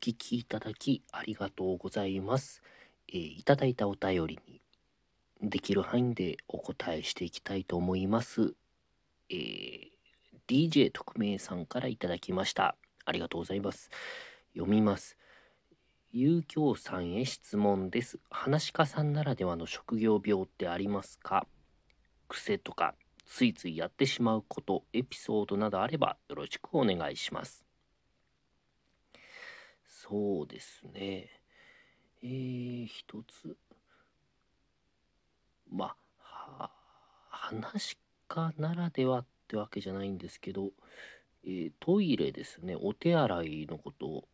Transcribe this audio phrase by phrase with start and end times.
[0.00, 2.62] 聞きいただきありがとうございます。
[3.08, 4.62] えーいただいたお便りに
[5.42, 8.54] できる範囲でお答えしていきたいと思います。
[9.28, 9.90] えー
[10.48, 12.76] DJ 特命さんからいただきました。
[13.04, 13.90] ありがとうございます。
[14.54, 15.16] 読みます。
[16.12, 18.18] 遊興さんへ質問です。
[18.30, 21.46] 話し家さんならではの職業病ってありますか？
[22.26, 22.94] 癖とか
[23.26, 27.69] ついついやってしまうこと、エピソードなどあればよろしくお願いします。
[30.02, 31.28] そうですね。
[32.22, 33.54] えー、一つ。
[35.70, 35.94] ま
[36.58, 36.70] あ、
[37.28, 40.70] 話し家ならではってわけじゃないんですけど、
[41.44, 44.24] えートイレですね、お手洗いのこと、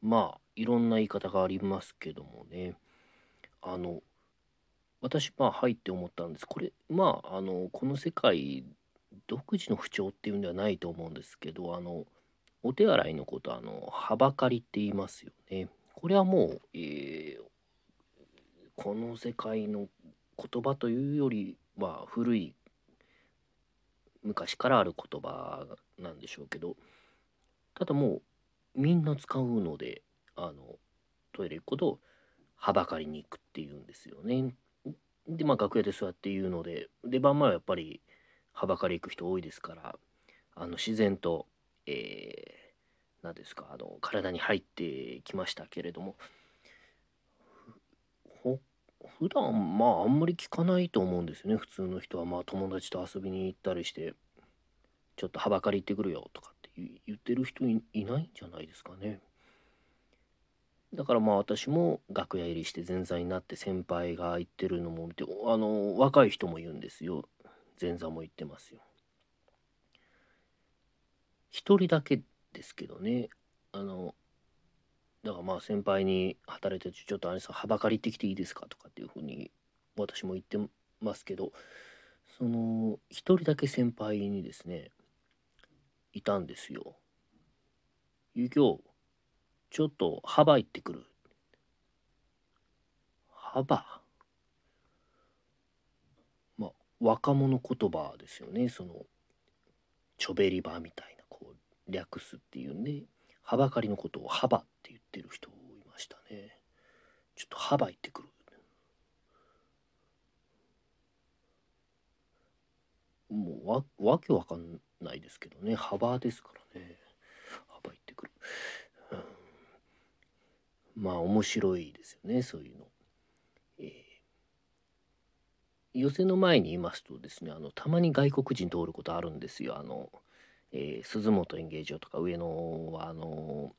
[0.00, 2.76] まあ、いろんな言い方がありますけどもね、
[3.62, 4.00] あの、
[5.00, 6.46] 私、まあ、はいって思ったんです。
[6.46, 8.64] これ、まあ、あの、この世界、
[9.26, 12.06] 独自の不調っていうんではないと思うんですけど、あの、
[12.64, 15.68] お手洗いのこと、あの、はばかりって言いますよね。
[15.94, 17.44] これはもう、えー
[18.76, 19.86] この世界の
[20.36, 22.54] 言葉というよりは古い
[24.22, 25.64] 昔からある言葉
[25.98, 26.76] なんでしょうけど
[27.74, 28.20] ただも
[28.74, 30.02] うみんな使うので
[30.34, 30.76] あの
[31.32, 31.98] トイレ行くことを
[32.56, 34.54] はばかりに行くっていうんですよね。
[35.28, 38.00] でまあ楽屋で座って言うので出番前はやっぱり
[38.52, 39.96] はばかり行く人多いですから
[40.54, 41.46] あの自然と、
[41.86, 42.63] えー、
[43.24, 43.66] 何ですか？
[43.72, 46.14] あの体に入ってきましたけれども。
[49.18, 51.56] 普段まああんまり聞かないと思うんですよね。
[51.56, 54.14] 普通の人はまあ友達と遊びに行ったりして
[55.16, 56.70] ちょっとはばかり行ってくるよとかって
[57.06, 59.20] 言ってる人いないんじゃないですかね。
[60.92, 67.28] だからまあ私も楽屋入りして前座になって先輩が言ってるのも見てあの若い人も言うんですよ。
[67.80, 68.80] 前座も言ってますよ。
[71.50, 72.20] 一人だけ
[72.64, 73.28] ですけどね。
[73.72, 74.14] あの
[75.22, 78.66] だからまあ先輩に働いてるちょっとあれさはばかりってきていいですか？
[78.68, 79.50] とかっていうふうに
[79.96, 80.58] 私も言って
[81.02, 81.52] ますけど
[82.38, 84.90] その一人だけ先輩にですね
[86.14, 86.96] いたんですよ。
[88.34, 88.88] ゆきょう
[89.70, 91.04] ちょっと幅行ってくる。
[93.30, 93.84] 幅？
[96.56, 96.70] まあ
[97.00, 98.70] 若者言葉ですよね。
[98.70, 99.04] その
[100.16, 101.13] ちょべり場みたいな。
[101.88, 103.04] 略すっていうんで
[103.42, 105.52] はばかりのことを幅って言ってる人い
[105.90, 106.58] ましたね。
[107.36, 108.28] ちょっと幅行ってくる。
[113.30, 115.74] もうわわけわかんないですけどね。
[115.74, 116.96] 幅ですからね。
[117.84, 118.32] 幅行ってくる、
[120.96, 122.84] うん、まあ面白いですよねそういうの、
[123.78, 129.78] えー、寄席の前にいますとですねあのたまに外国人通ることあるんですよ。
[129.78, 130.10] あの、
[130.74, 133.74] えー鈴本演芸場とか上野はあの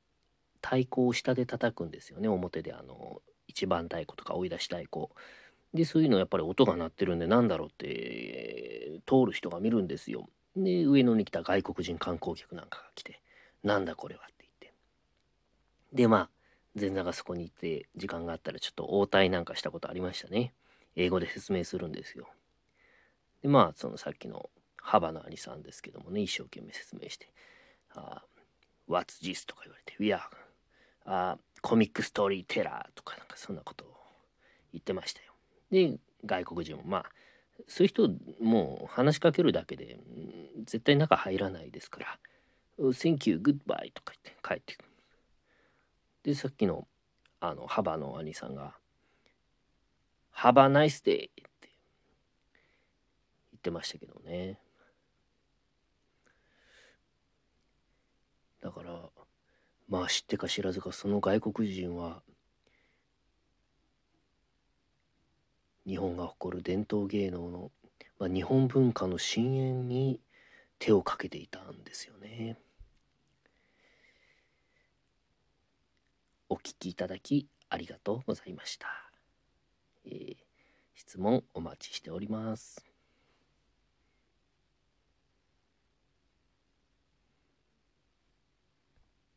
[0.61, 5.09] 太鼓を下で叩くんですよね表であの一番太鼓とか追い出し太鼓
[5.73, 10.29] でそういうのやっぱり音が鳴ってるんでなんだろうって通る人が見るんですよ。
[10.56, 13.22] で上野に来た外国人観光客なんかが来て
[13.62, 14.73] 「なんだこれは」って言って
[15.91, 16.29] でまあ
[16.79, 20.53] 前座がそこに行って時間があったらちょっと応対なんかしたことありましたね。
[20.95, 22.29] 英語で説明するんですよ。
[23.41, 24.50] でまあそのさっきの
[24.85, 27.28] 幅の兄さんですけどもね一生懸命説明して
[27.96, 28.23] 「あ
[28.88, 30.22] What's this?」とか言われて「We are
[31.06, 33.97] あコミックストーリーテラー」とかなんかそんなことを
[34.74, 35.34] 言ってましたよ。
[35.72, 37.06] で外国人もまあ
[37.68, 38.09] そういう人
[38.40, 39.97] もう話しかけるだけで
[40.66, 42.19] 絶対中入らないですから
[42.78, 44.90] 「Oh, Thank you, goodbye」とか言って帰ってくる。
[46.22, 46.88] でさっきの
[47.40, 48.78] あの幅の兄さんが
[50.35, 54.59] 「Have a nice day」って言ってましたけどね。
[58.66, 59.00] だから
[59.88, 62.24] まあ知ってか知らずかその外国人は
[65.86, 67.72] 日本が誇る伝統芸能の、
[68.18, 70.20] まあ、日本文化の深淵に
[70.80, 72.58] 手をかけていたんですよね。
[76.50, 78.88] お聞きいただきありがとうございました。
[80.06, 80.36] えー
[80.98, 82.94] 質問お待ちしております。